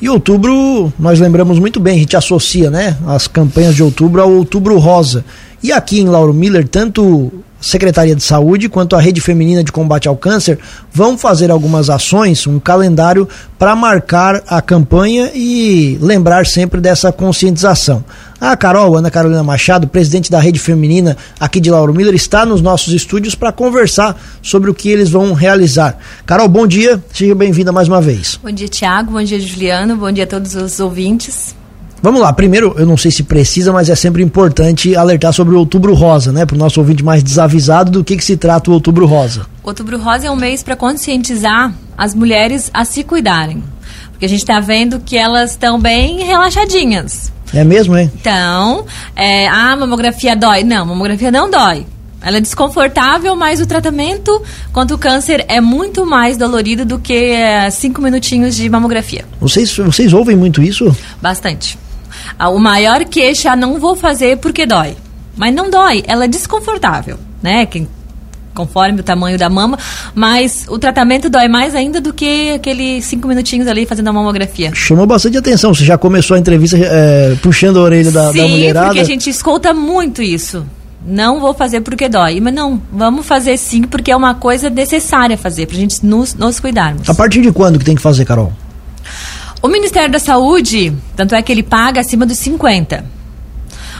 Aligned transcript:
E 0.00 0.08
outubro, 0.08 0.92
nós 0.98 1.18
lembramos 1.20 1.58
muito 1.58 1.80
bem, 1.80 1.96
a 1.96 1.98
gente 2.00 2.16
associa, 2.16 2.70
né, 2.70 2.96
as 3.06 3.26
campanhas 3.26 3.74
de 3.74 3.82
outubro 3.82 4.20
ao 4.20 4.30
outubro 4.30 4.78
rosa. 4.78 5.24
E 5.62 5.72
aqui 5.72 6.00
em 6.00 6.06
Lauro 6.06 6.34
Miller, 6.34 6.68
tanto 6.68 7.32
Secretaria 7.60 8.14
de 8.14 8.22
Saúde 8.22 8.68
quanto 8.68 8.94
a 8.94 9.00
Rede 9.00 9.20
Feminina 9.20 9.64
de 9.64 9.72
Combate 9.72 10.08
ao 10.08 10.16
Câncer 10.16 10.58
vão 10.92 11.16
fazer 11.16 11.50
algumas 11.50 11.88
ações, 11.88 12.46
um 12.46 12.60
calendário 12.60 13.28
para 13.58 13.74
marcar 13.74 14.42
a 14.46 14.60
campanha 14.60 15.30
e 15.34 15.98
lembrar 16.00 16.46
sempre 16.46 16.80
dessa 16.80 17.10
conscientização. 17.10 18.04
A 18.38 18.54
Carol, 18.56 18.96
Ana 18.96 19.10
Carolina 19.10 19.42
Machado, 19.42 19.88
presidente 19.88 20.30
da 20.30 20.38
Rede 20.38 20.58
Feminina 20.58 21.16
aqui 21.40 21.58
de 21.58 21.70
Lauro 21.70 21.94
Miller, 21.94 22.14
está 22.14 22.44
nos 22.44 22.60
nossos 22.60 22.92
estúdios 22.92 23.34
para 23.34 23.50
conversar 23.50 24.20
sobre 24.42 24.70
o 24.70 24.74
que 24.74 24.90
eles 24.90 25.08
vão 25.08 25.32
realizar. 25.32 25.98
Carol, 26.26 26.48
bom 26.48 26.66
dia, 26.66 27.02
seja 27.12 27.34
bem-vinda 27.34 27.72
mais 27.72 27.88
uma 27.88 28.00
vez. 28.00 28.38
Bom 28.42 28.50
dia, 28.50 28.68
Tiago, 28.68 29.12
bom 29.12 29.22
dia, 29.22 29.40
Juliano, 29.40 29.96
bom 29.96 30.12
dia 30.12 30.24
a 30.24 30.26
todos 30.26 30.54
os 30.54 30.78
ouvintes. 30.78 31.54
Vamos 32.06 32.20
lá, 32.20 32.32
primeiro, 32.32 32.72
eu 32.78 32.86
não 32.86 32.96
sei 32.96 33.10
se 33.10 33.24
precisa, 33.24 33.72
mas 33.72 33.90
é 33.90 33.96
sempre 33.96 34.22
importante 34.22 34.94
alertar 34.94 35.32
sobre 35.32 35.56
o 35.56 35.58
Outubro 35.58 35.92
Rosa, 35.92 36.30
né? 36.30 36.46
Para 36.46 36.54
o 36.54 36.58
nosso 36.58 36.78
ouvinte 36.78 37.02
mais 37.02 37.20
desavisado 37.20 37.90
do 37.90 38.04
que, 38.04 38.16
que 38.16 38.24
se 38.24 38.36
trata 38.36 38.70
o 38.70 38.74
Outubro 38.74 39.06
Rosa. 39.06 39.44
Outubro 39.60 39.98
Rosa 39.98 40.28
é 40.28 40.30
um 40.30 40.36
mês 40.36 40.62
para 40.62 40.76
conscientizar 40.76 41.74
as 41.98 42.14
mulheres 42.14 42.70
a 42.72 42.84
se 42.84 43.02
cuidarem. 43.02 43.60
Porque 44.12 44.24
a 44.24 44.28
gente 44.28 44.38
está 44.38 44.60
vendo 44.60 45.00
que 45.00 45.16
elas 45.16 45.50
estão 45.50 45.80
bem 45.80 46.22
relaxadinhas. 46.22 47.32
É 47.52 47.64
mesmo, 47.64 47.96
hein? 47.96 48.08
Então, 48.20 48.86
é, 49.16 49.48
a 49.48 49.74
mamografia 49.74 50.36
dói. 50.36 50.62
Não, 50.62 50.86
mamografia 50.86 51.32
não 51.32 51.50
dói. 51.50 51.84
Ela 52.22 52.36
é 52.36 52.40
desconfortável, 52.40 53.34
mas 53.34 53.60
o 53.60 53.66
tratamento 53.66 54.40
contra 54.72 54.94
o 54.94 54.98
câncer 54.98 55.44
é 55.48 55.60
muito 55.60 56.06
mais 56.06 56.36
dolorido 56.36 56.84
do 56.84 57.00
que 57.00 57.32
é, 57.32 57.68
cinco 57.68 58.00
minutinhos 58.00 58.54
de 58.54 58.70
mamografia. 58.70 59.24
Vocês, 59.40 59.76
vocês 59.76 60.12
ouvem 60.12 60.36
muito 60.36 60.62
isso? 60.62 60.96
Bastante. 61.20 61.76
Ah, 62.38 62.48
o 62.48 62.58
maior 62.58 63.04
queixa, 63.04 63.54
não 63.56 63.78
vou 63.78 63.96
fazer 63.96 64.38
porque 64.38 64.66
dói. 64.66 64.96
Mas 65.36 65.54
não 65.54 65.70
dói, 65.70 66.02
ela 66.06 66.24
é 66.24 66.28
desconfortável, 66.28 67.18
né? 67.42 67.66
Quem, 67.66 67.86
conforme 68.54 69.00
o 69.00 69.04
tamanho 69.04 69.38
da 69.38 69.50
mama, 69.50 69.78
mas 70.14 70.64
o 70.68 70.78
tratamento 70.78 71.28
dói 71.28 71.46
mais 71.46 71.74
ainda 71.74 72.00
do 72.00 72.12
que 72.12 72.52
aqueles 72.52 73.04
cinco 73.04 73.28
minutinhos 73.28 73.68
ali 73.68 73.84
fazendo 73.84 74.08
a 74.08 74.12
mamografia. 74.12 74.72
Chamou 74.74 75.06
bastante 75.06 75.36
atenção, 75.36 75.74
você 75.74 75.84
já 75.84 75.98
começou 75.98 76.34
a 76.34 76.40
entrevista 76.40 76.76
é, 76.80 77.36
puxando 77.42 77.78
a 77.78 77.82
orelha 77.82 78.10
da, 78.10 78.32
Sim, 78.32 78.38
da 78.38 78.48
mulherada. 78.48 78.86
porque 78.86 79.00
a 79.00 79.04
gente 79.04 79.28
escuta 79.28 79.74
muito 79.74 80.22
isso. 80.22 80.64
Não 81.06 81.38
vou 81.38 81.54
fazer 81.54 81.82
porque 81.82 82.08
dói. 82.08 82.40
Mas 82.40 82.52
não, 82.52 82.82
vamos 82.90 83.24
fazer 83.24 83.56
sim, 83.58 83.82
porque 83.82 84.10
é 84.10 84.16
uma 84.16 84.34
coisa 84.34 84.68
necessária 84.68 85.36
fazer, 85.38 85.66
pra 85.66 85.76
gente 85.76 86.04
nos, 86.04 86.34
nos 86.34 86.58
cuidarmos. 86.58 87.08
A 87.08 87.14
partir 87.14 87.42
de 87.42 87.52
quando 87.52 87.78
que 87.78 87.84
tem 87.84 87.94
que 87.94 88.02
fazer, 88.02 88.24
Carol? 88.24 88.52
O 89.66 89.68
Ministério 89.68 90.08
da 90.08 90.20
Saúde, 90.20 90.92
tanto 91.16 91.34
é 91.34 91.42
que 91.42 91.50
ele 91.50 91.64
paga 91.64 92.00
acima 92.00 92.24
dos 92.24 92.38
50. 92.38 93.04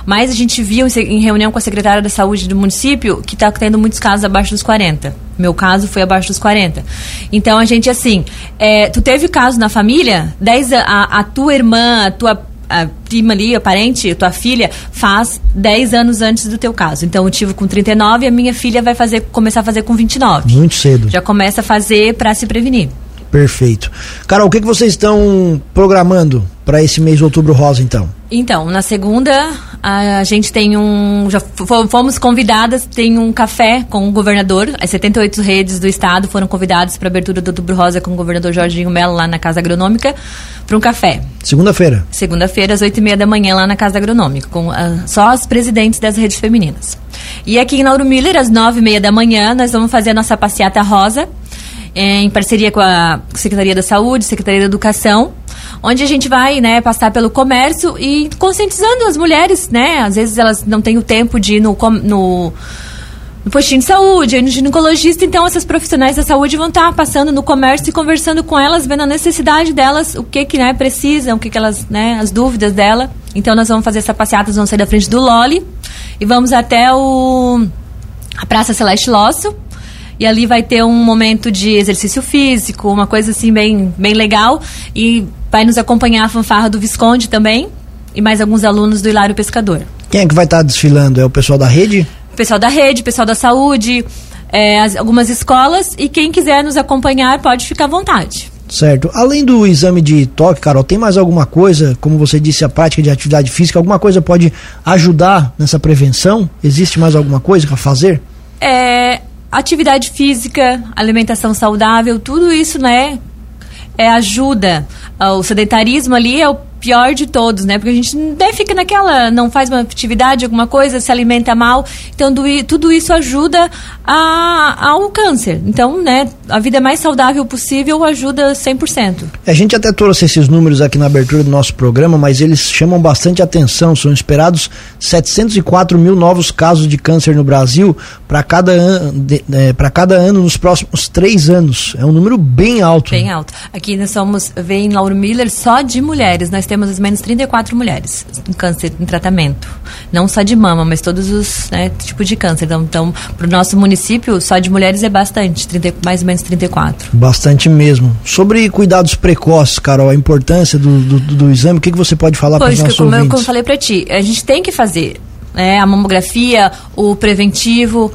Mas 0.06 0.31
a 0.31 0.33
gente 0.33 0.62
viu 0.62 0.86
em 0.86 1.20
reunião 1.20 1.50
com 1.50 1.58
a 1.58 1.61
secretária 1.61 2.00
da 2.00 2.08
Saúde 2.08 2.48
do 2.48 2.55
município 2.55 3.20
que 3.20 3.34
está 3.34 3.50
tendo 3.50 3.77
muitos 3.77 3.98
casos 3.98 4.25
abaixo 4.25 4.53
dos 4.53 4.62
40. 4.62 5.12
Meu 5.36 5.53
caso 5.53 5.89
foi 5.89 6.03
abaixo 6.03 6.28
dos 6.28 6.39
40. 6.39 6.84
Então 7.33 7.58
a 7.58 7.64
gente, 7.64 7.91
assim, 7.91 8.25
é, 8.61 8.89
tu 8.89 9.03
teve 9.03 9.27
caso 9.27 9.58
na 9.58 9.69
família, 9.69 10.33
10, 10.41 10.73
a, 10.73 11.03
a 11.03 11.25
tua 11.25 11.53
irmã, 11.53 12.06
a 12.06 12.11
tua 12.12 12.47
a 12.70 12.86
prima 13.08 13.33
ali, 13.33 13.56
a 13.56 13.61
parente, 13.61 14.08
a 14.08 14.14
tua 14.14 14.30
filha, 14.30 14.70
faz 14.92 15.41
10 15.53 15.95
anos 15.95 16.23
antes 16.23 16.47
do 16.47 16.58
teu 16.58 16.73
caso. 16.73 17.05
Então 17.05 17.25
eu 17.25 17.30
tive 17.30 17.55
com 17.55 17.67
39 17.67 18.25
e 18.25 18.28
a 18.28 18.30
minha 18.30 18.55
filha 18.55 18.80
vai 18.80 18.95
fazer, 18.95 19.23
começar 19.33 19.61
a 19.61 19.64
fazer 19.64 19.83
com 19.83 19.97
29. 19.97 20.55
Muito 20.55 20.77
cedo. 20.77 21.11
Já 21.11 21.20
começa 21.20 21.61
a 21.61 21.64
fazer 21.64 22.14
para 22.14 22.33
se 22.34 22.47
prevenir. 22.47 22.89
Perfeito. 23.31 23.91
Carol, 24.27 24.47
o 24.47 24.51
que, 24.51 24.61
que 24.61 24.67
vocês 24.67 24.93
estão 24.93 25.61
programando 25.75 26.45
para 26.65 26.83
esse 26.83 27.01
mês 27.01 27.19
de 27.19 27.25
outubro 27.25 27.53
rosa, 27.53 27.83
então? 27.83 28.09
Então, 28.29 28.67
na 28.67 28.83
segunda, 28.83 29.51
a 29.81 30.25
gente 30.25 30.53
tem 30.53 30.77
um. 30.77 31.29
Já 31.31 31.39
fomos 31.89 32.19
convidadas, 32.19 32.85
tem 32.85 33.19
um 33.19 33.33
café 33.33 33.85
com 33.89 34.09
o 34.09 34.11
governador. 34.11 34.69
As 34.81 34.91
78 34.91 35.41
redes 35.42 35.79
do 35.79 35.86
estado 35.86 36.27
foram 36.27 36.48
convidadas 36.48 36.97
para 36.97 37.07
a 37.07 37.11
abertura 37.11 37.41
do 37.41 37.48
Outubro 37.48 37.77
Rosa 37.77 38.01
com 38.01 38.13
o 38.13 38.17
governador 38.17 38.53
Jorginho 38.53 38.91
Melo 38.91 39.15
lá 39.15 39.29
na 39.29 39.39
Casa 39.39 39.61
Agronômica 39.61 40.13
para 40.67 40.77
um 40.77 40.81
café. 40.81 41.20
Segunda-feira? 41.45 42.05
Segunda-feira, 42.11 42.75
às 42.75 42.83
8 42.83 42.98
e 42.98 43.01
meia 43.01 43.17
da 43.17 43.27
manhã, 43.27 43.55
lá 43.55 43.67
na 43.67 43.77
Casa 43.77 43.98
Agronômica, 43.98 44.48
com 44.48 44.70
uh, 44.70 44.75
só 45.07 45.33
os 45.33 45.47
presidentes 45.47 46.01
das 46.01 46.17
redes 46.17 46.36
femininas. 46.36 46.98
E 47.47 47.61
aqui 47.61 47.77
em 47.77 47.85
Lauro 47.85 48.05
Miller, 48.05 48.36
às 48.36 48.51
9 48.51 48.81
e 48.81 48.83
meia 48.83 49.01
da 49.01 49.13
manhã, 49.13 49.55
nós 49.55 49.70
vamos 49.70 49.89
fazer 49.89 50.11
a 50.11 50.15
nossa 50.15 50.36
passeata 50.36 50.83
rosa 50.83 51.29
em 51.98 52.29
parceria 52.29 52.70
com 52.70 52.79
a 52.79 53.20
Secretaria 53.34 53.74
da 53.74 53.80
Saúde, 53.80 54.27
Secretaria 54.27 54.61
da 54.61 54.67
Educação, 54.67 55.33
onde 55.83 56.02
a 56.02 56.07
gente 56.07 56.29
vai, 56.29 56.61
né, 56.61 56.83
passar 56.83 57.11
pelo 57.11 57.30
comércio 57.30 57.96
e 57.98 58.29
conscientizando 58.39 59.05
as 59.05 59.17
mulheres, 59.17 59.70
né? 59.70 60.01
Às 60.01 60.17
vezes 60.17 60.36
elas 60.36 60.62
não 60.67 60.83
têm 60.83 60.98
o 60.98 61.02
tempo 61.02 61.40
de 61.40 61.55
ir 61.55 61.61
no, 61.61 61.74
no, 62.02 62.52
no 63.42 63.51
postinho 63.51 63.80
de 63.80 63.86
saúde, 63.86 64.42
no 64.42 64.48
ginecologista, 64.48 65.24
então 65.24 65.46
essas 65.46 65.64
profissionais 65.64 66.17
da 66.17 66.23
saúde 66.23 66.55
vão 66.58 66.68
estar 66.68 66.92
passando 66.92 67.33
no 67.33 67.42
comércio 67.42 67.89
e 67.89 67.92
conversando 67.92 68.45
com 68.45 68.58
elas, 68.58 68.86
vendo 68.86 69.05
a 69.05 69.06
necessidade 69.06 69.73
delas, 69.73 70.17
o 70.17 70.23
que 70.23 70.45
que, 70.45 70.58
né, 70.58 70.74
precisam, 70.74 71.36
o 71.36 71.39
que 71.39 71.48
que 71.48 71.56
elas, 71.56 71.86
né, 71.89 72.18
as 72.20 72.30
dúvidas 72.30 72.74
dela. 72.74 73.11
Então 73.35 73.56
nós 73.56 73.68
vamos 73.68 73.83
fazer 73.85 74.01
essa 74.01 74.12
passeata, 74.12 74.52
vamos 74.52 74.68
sair 74.68 74.79
da 74.79 74.86
frente 74.86 75.08
do 75.08 75.18
Loli 75.18 75.67
e 76.20 76.27
vamos 76.27 76.52
até 76.52 76.92
o 76.92 77.67
a 78.36 78.45
Praça 78.45 78.74
Celeste 78.74 79.08
Lócio, 79.08 79.56
e 80.19 80.27
ali 80.27 80.47
vai 80.47 80.63
ter 80.63 80.83
um 80.83 81.05
momento 81.05 81.51
de 81.51 81.71
exercício 81.71 82.23
físico, 82.23 82.91
uma 82.91 83.07
coisa 83.07 83.31
assim 83.31 83.53
bem, 83.53 83.93
bem 83.97 84.15
legal. 84.15 84.61
E 84.95 85.27
vai 85.51 85.65
nos 85.65 85.79
acompanhar 85.79 86.25
a 86.25 86.29
fanfarra 86.29 86.69
do 86.69 86.79
Visconde 86.79 87.29
também 87.29 87.69
e 88.15 88.21
mais 88.21 88.41
alguns 88.41 88.65
alunos 88.65 89.03
do 89.03 89.09
Hilário 89.09 89.35
Pescador. 89.35 89.83
Quem 90.11 90.23
é 90.23 90.27
que 90.27 90.35
vai 90.35 90.45
estar 90.45 90.59
tá 90.59 90.63
desfilando? 90.63 91.21
É 91.21 91.25
o 91.25 91.31
pessoal 91.31 91.59
da 91.59 91.67
rede? 91.67 92.07
O 92.33 92.37
pessoal 92.37 92.59
da 92.59 92.69
rede, 92.69 93.03
pessoal 93.03 93.27
da 93.27 93.35
saúde, 93.35 94.05
é, 94.51 94.81
as, 94.81 94.97
algumas 94.97 95.29
escolas 95.29 95.95
e 95.99 96.09
quem 96.09 96.33
quiser 96.33 96.65
nos 96.65 96.77
acompanhar 96.77 97.41
pode 97.41 97.67
ficar 97.67 97.85
à 97.85 97.89
vontade. 97.89 98.51
Certo. 98.69 99.11
Além 99.15 99.45
do 99.45 99.67
exame 99.67 100.01
de 100.01 100.27
toque, 100.27 100.61
Carol, 100.61 100.83
tem 100.83 100.98
mais 100.98 101.17
alguma 101.17 101.47
coisa, 101.47 101.97
como 102.01 102.19
você 102.19 102.41
disse, 102.41 102.65
a 102.65 102.69
prática 102.69 103.01
de 103.01 103.11
atividade 103.11 103.51
física, 103.51 103.79
alguma 103.79 103.98
coisa 103.98 104.21
pode 104.21 104.53
ajudar 104.85 105.55
nessa 105.59 105.79
prevenção? 105.79 106.51
Existe 106.65 106.98
mais 106.98 107.15
alguma 107.15 107.39
coisa 107.39 107.67
para 107.67 107.77
fazer? 107.77 108.21
É, 108.61 109.21
atividade 109.58 110.11
física, 110.11 110.83
alimentação 110.94 111.55
saudável, 111.55 112.18
tudo 112.18 112.52
isso, 112.52 112.78
né, 112.78 113.18
é, 113.96 114.08
ajuda. 114.08 114.86
Ah, 115.18 115.33
o 115.33 115.42
sedentarismo 115.42 116.14
ali 116.14 116.40
é 116.40 116.48
o 116.48 116.56
pior 116.81 117.14
de 117.14 117.27
todos, 117.27 117.64
né? 117.64 117.79
Porque 117.79 117.91
a 117.91 117.95
gente 117.95 118.17
né, 118.17 118.53
fica 118.53 118.75
naquela, 118.75 119.31
não 119.31 119.51
faz 119.51 119.69
uma 119.69 119.81
atividade, 119.81 120.45
alguma 120.45 120.67
coisa, 120.67 121.01
se 121.01 121.11
alimenta 121.11 121.55
mal. 121.55 121.85
Então, 122.14 122.33
do, 122.33 122.42
tudo 122.64 122.92
isso 122.92 123.13
ajuda 123.13 123.70
a, 124.05 124.91
ao 124.91 125.11
câncer. 125.11 125.61
Então, 125.67 126.03
né, 126.03 126.29
a 126.48 126.59
vida 126.59 126.81
mais 126.81 127.01
saudável 127.01 127.45
possível 127.45 128.05
ajuda 128.05 128.53
100%. 128.53 129.25
A 129.47 129.53
gente 129.53 129.75
até 129.75 129.93
trouxe 129.93 130.25
esses 130.26 130.49
números 130.49 130.81
aqui 130.81 130.99
na 130.99 131.06
abertura 131.06 131.43
do 131.43 131.50
nosso 131.50 131.75
programa, 131.75 132.17
mas 132.17 132.41
eles 132.41 132.61
chamam 132.61 133.00
bastante 133.00 133.43
atenção. 133.43 133.97
São 133.97 134.12
esperados 134.12 134.70
704 135.00 135.99
mil 135.99 136.15
novos 136.15 136.50
casos 136.50 136.87
de 136.87 136.99
câncer 136.99 137.35
no 137.35 137.44
Brasil 137.44 137.97
para 138.29 138.43
cada, 138.43 138.73
an, 138.73 139.15
é, 139.53 139.91
cada 139.91 140.15
ano 140.15 140.43
nos 140.43 140.56
próximos 140.56 141.09
três 141.09 141.49
anos. 141.49 141.97
É 141.99 142.05
um 142.05 142.12
número 142.12 142.37
bem 142.37 142.82
alto. 142.82 143.11
Bem 143.11 143.31
alto. 143.31 143.53
Aqui 143.73 143.97
nós 143.97 144.11
somos, 144.11 144.53
vem 144.56 144.91
Lauro 144.91 145.15
Miller, 145.15 145.50
só 145.50 145.81
de 145.82 146.00
mulheres. 146.00 146.50
Nós 146.50 146.66
temos 146.67 146.87
temos 146.87 146.99
menos 146.99 147.21
34 147.21 147.77
mulheres 147.77 148.27
em 148.49 148.53
câncer 148.53 148.93
em 148.99 149.05
tratamento. 149.05 149.69
Não 150.12 150.29
só 150.29 150.43
de 150.43 150.55
mama, 150.55 150.85
mas 150.85 151.00
todos 151.00 151.31
os 151.31 151.71
né, 151.71 151.91
tipos 151.91 152.27
de 152.27 152.37
câncer. 152.37 152.65
Então, 152.67 152.82
então 152.82 153.15
para 153.37 153.47
o 153.47 153.50
nosso 153.50 153.77
município, 153.77 154.41
só 154.41 154.59
de 154.59 154.71
mulheres 154.71 155.03
é 155.03 155.09
bastante, 155.09 155.67
30, 155.67 155.94
mais 156.05 156.21
ou 156.21 156.27
menos 156.27 156.43
34. 156.43 157.11
Bastante 157.12 157.69
mesmo. 157.69 158.17
Sobre 158.25 158.69
cuidados 158.71 159.15
precoces, 159.15 159.79
Carol, 159.79 160.09
a 160.09 160.15
importância 160.15 160.79
do, 160.79 161.00
do, 161.00 161.21
do 161.21 161.50
exame, 161.50 161.79
o 161.79 161.81
que, 161.81 161.91
que 161.91 161.99
você 161.99 162.17
pode 162.17 162.37
falar 162.37 162.59
para 162.59 162.73
os 162.73 162.79
nossos 162.79 162.97
como 162.97 163.11
ouvintes? 163.11 163.25
Eu, 163.25 163.31
como 163.31 163.43
eu 163.43 163.47
falei 163.47 163.62
para 163.62 163.77
ti, 163.77 164.07
a 164.11 164.21
gente 164.21 164.45
tem 164.45 164.62
que 164.62 164.73
fazer 164.73 165.21
né, 165.55 165.79
a 165.79 165.87
mamografia, 165.87 166.71
o 166.95 167.17
preventivo, 167.17 168.12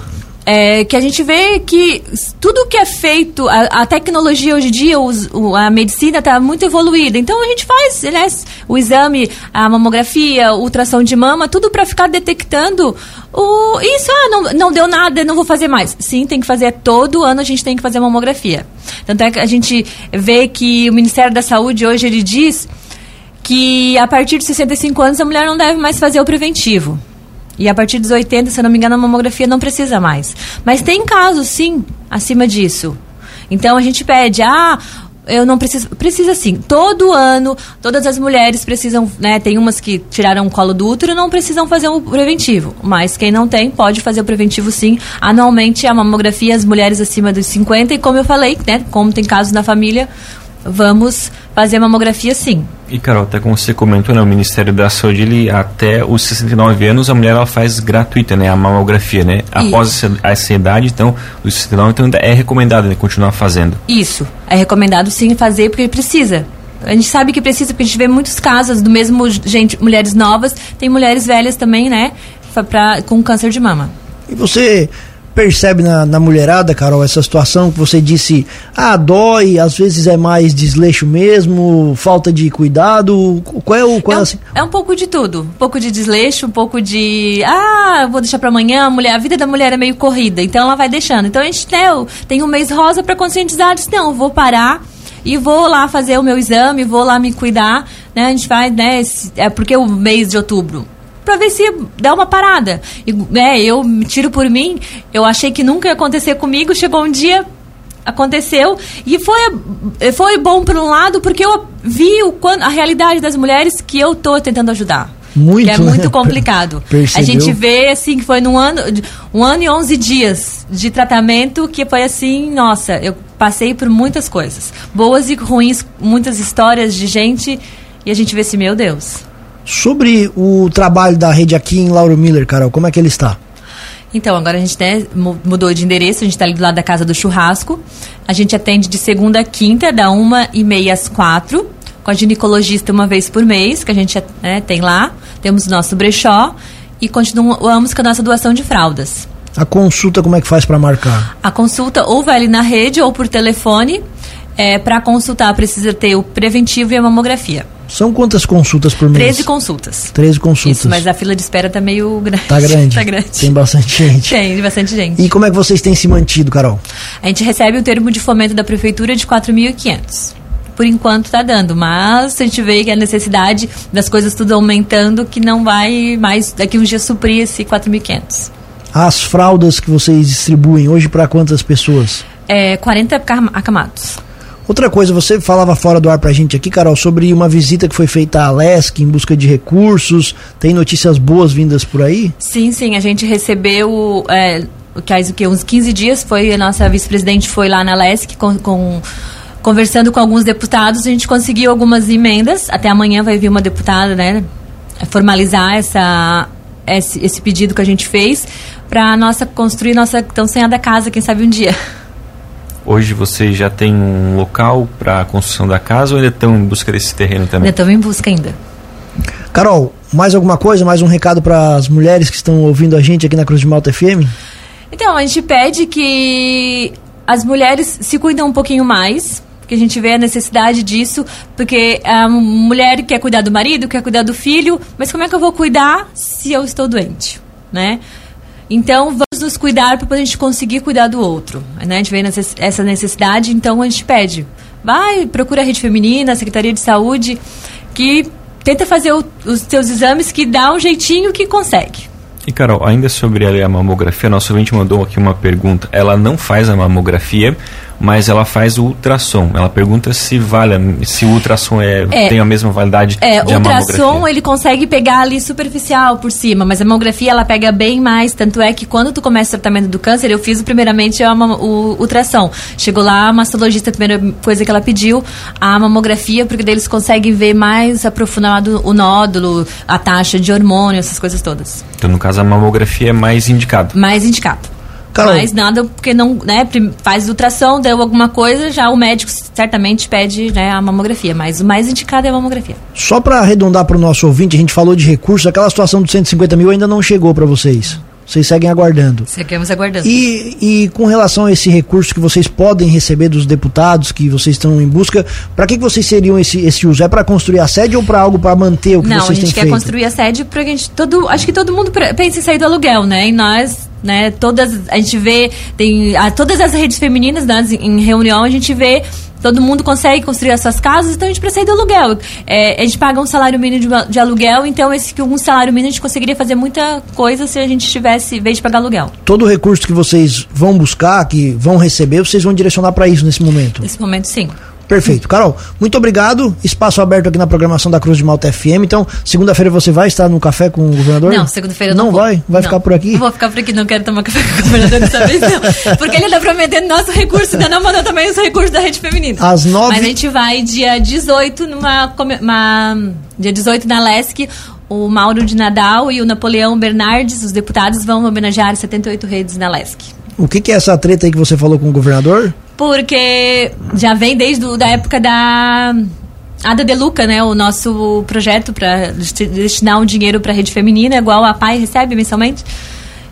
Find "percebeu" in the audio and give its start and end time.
116.89-117.21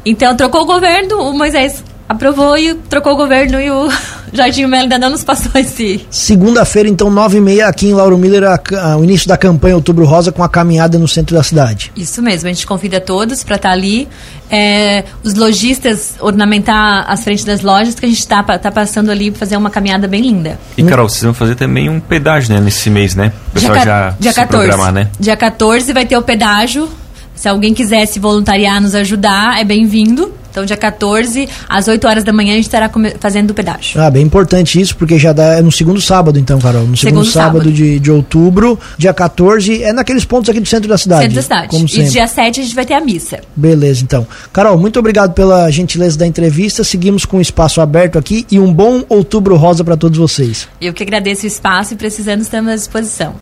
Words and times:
Então, 0.06 0.38
trocou 0.38 0.62
o 0.62 0.66
governo, 0.66 1.24
o 1.24 1.34
Moisés 1.36 1.84
aprovou 2.10 2.58
e 2.58 2.74
trocou 2.74 3.14
o 3.14 3.16
governo 3.16 3.62
e 3.62 3.70
o 3.70 3.88
Jardim 4.34 4.66
Melo 4.66 4.84
ainda 4.84 4.98
não 4.98 5.12
nos 5.12 5.24
passou 5.24 5.52
esse. 5.56 6.06
Segunda-feira, 6.10 6.90
então, 6.90 7.12
nove 7.12 7.38
e 7.38 7.42
meia, 7.42 7.68
aqui 7.68 7.88
em 7.88 7.94
Lauro 7.94 8.18
Miller, 8.18 8.44
a, 8.46 8.60
a, 8.80 8.98
o 8.98 9.04
início 9.04 9.28
da 9.28 9.38
campanha 9.38 9.76
Outubro 9.76 10.06
Rosa 10.06 10.32
com 10.32 10.44
a 10.44 10.50
caminhada 10.50 10.98
no 10.98 11.08
centro 11.08 11.36
da 11.36 11.44
cidade. 11.44 11.92
Isso 11.96 12.22
mesmo, 12.22 12.50
a 12.50 12.52
gente 12.52 12.66
convida 12.66 13.00
todos 13.00 13.44
para 13.44 13.58
estar 13.58 13.70
tá 13.70 13.74
ali. 13.74 14.08
É, 14.52 15.04
os 15.24 15.36
lojistas 15.36 16.16
ornamentar 16.20 17.06
as 17.08 17.24
frentes 17.24 17.46
das 17.46 17.62
lojas, 17.62 17.94
que 17.94 18.06
a 18.06 18.10
gente 18.10 18.20
está 18.20 18.42
tá 18.42 18.72
passando 18.72 19.12
ali 19.12 19.30
para 19.30 19.40
fazer 19.40 19.56
uma 19.56 19.70
caminhada 19.70 20.08
bem 20.08 20.22
linda. 20.22 20.60
E 20.76 20.84
Carol, 20.84 21.08
vocês 21.08 21.22
vão 21.22 21.34
fazer 21.36 21.54
também 21.54 21.88
um 21.90 22.00
pedágio, 22.00 22.56
né, 22.56 22.60
nesse 22.60 22.90
mês, 22.90 23.14
né? 23.14 23.32
O 23.50 23.52
pessoal 23.52 23.74
dia, 23.74 23.86
já 23.86 24.16
dia 24.20 24.32
se 24.32 24.36
14, 24.40 24.68
programar, 24.68 24.92
né? 24.92 25.10
Dia 25.20 25.38
14 25.38 25.94
vai 25.94 26.06
ter 26.06 26.18
o 26.18 26.24
pedágio. 26.24 26.90
Se 27.36 27.48
alguém 27.48 27.74
quiser 27.74 28.06
se 28.08 28.20
voluntariar, 28.20 28.82
nos 28.82 28.96
ajudar, 28.96 29.62
é 29.62 29.64
bem-vindo. 29.64 30.39
Então, 30.50 30.66
dia 30.66 30.78
14, 30.78 31.48
às 31.68 31.88
8 31.88 32.08
horas 32.08 32.24
da 32.24 32.34
manhã, 32.34 32.54
a 32.54 32.56
gente 32.56 32.66
estará 32.66 32.90
fazendo 33.20 33.52
o 33.52 33.54
pedágio. 33.54 34.00
Ah, 34.02 34.10
bem 34.10 34.24
importante 34.24 34.80
isso, 34.80 34.96
porque 34.96 35.18
já 35.18 35.34
dá 35.34 35.56
é 35.56 35.62
no 35.62 35.72
segundo 35.72 36.02
sábado, 36.02 36.40
então, 36.40 36.60
Carol. 36.60 36.86
No 36.86 36.98
segundo, 36.98 37.24
segundo 37.24 37.26
sábado, 37.26 37.58
sábado, 37.60 37.72
De, 37.72 38.00
de 38.00 38.12
outubro, 38.12 38.80
dia 38.98 39.14
14, 39.14 39.84
é 39.84 39.94
naqueles 39.94 40.26
pontos 40.26 40.50
aqui 40.50 40.60
do 40.60 40.68
centro 40.68 40.90
da 40.90 40.98
cidade. 40.98 41.24
Centro 41.24 41.36
da 41.36 41.42
cidade. 41.42 41.68
Como 41.70 41.86
e 41.86 42.04
dia 42.04 42.28
7 42.28 42.60
a 42.60 42.64
gente 42.64 42.76
vai 42.76 42.86
ter 42.86 42.94
a 42.94 43.02
missa. 43.02 43.40
Beleza, 43.56 44.04
então. 44.04 44.28
Carol, 44.52 44.78
muito 44.78 45.00
obrigado 45.00 45.34
pela 45.34 45.70
gentileza 45.72 46.18
da 46.18 46.26
entrevista. 46.26 46.84
Seguimos 46.84 47.26
com 47.26 47.38
o 47.38 47.42
espaço 47.42 47.82
aberto 47.82 48.18
aqui 48.18 48.46
e 48.50 48.60
um 48.60 48.74
bom 48.74 49.04
outubro 49.10 49.56
rosa 49.56 49.84
para 49.84 49.98
todos 49.98 50.18
vocês. 50.18 50.68
Eu 50.82 50.94
que 50.94 51.04
agradeço 51.04 51.44
o 51.44 51.48
espaço 51.48 51.94
e 51.94 51.98
precisando 51.98 52.42
estamos 52.42 52.72
à 52.72 52.76
disposição. 52.76 53.36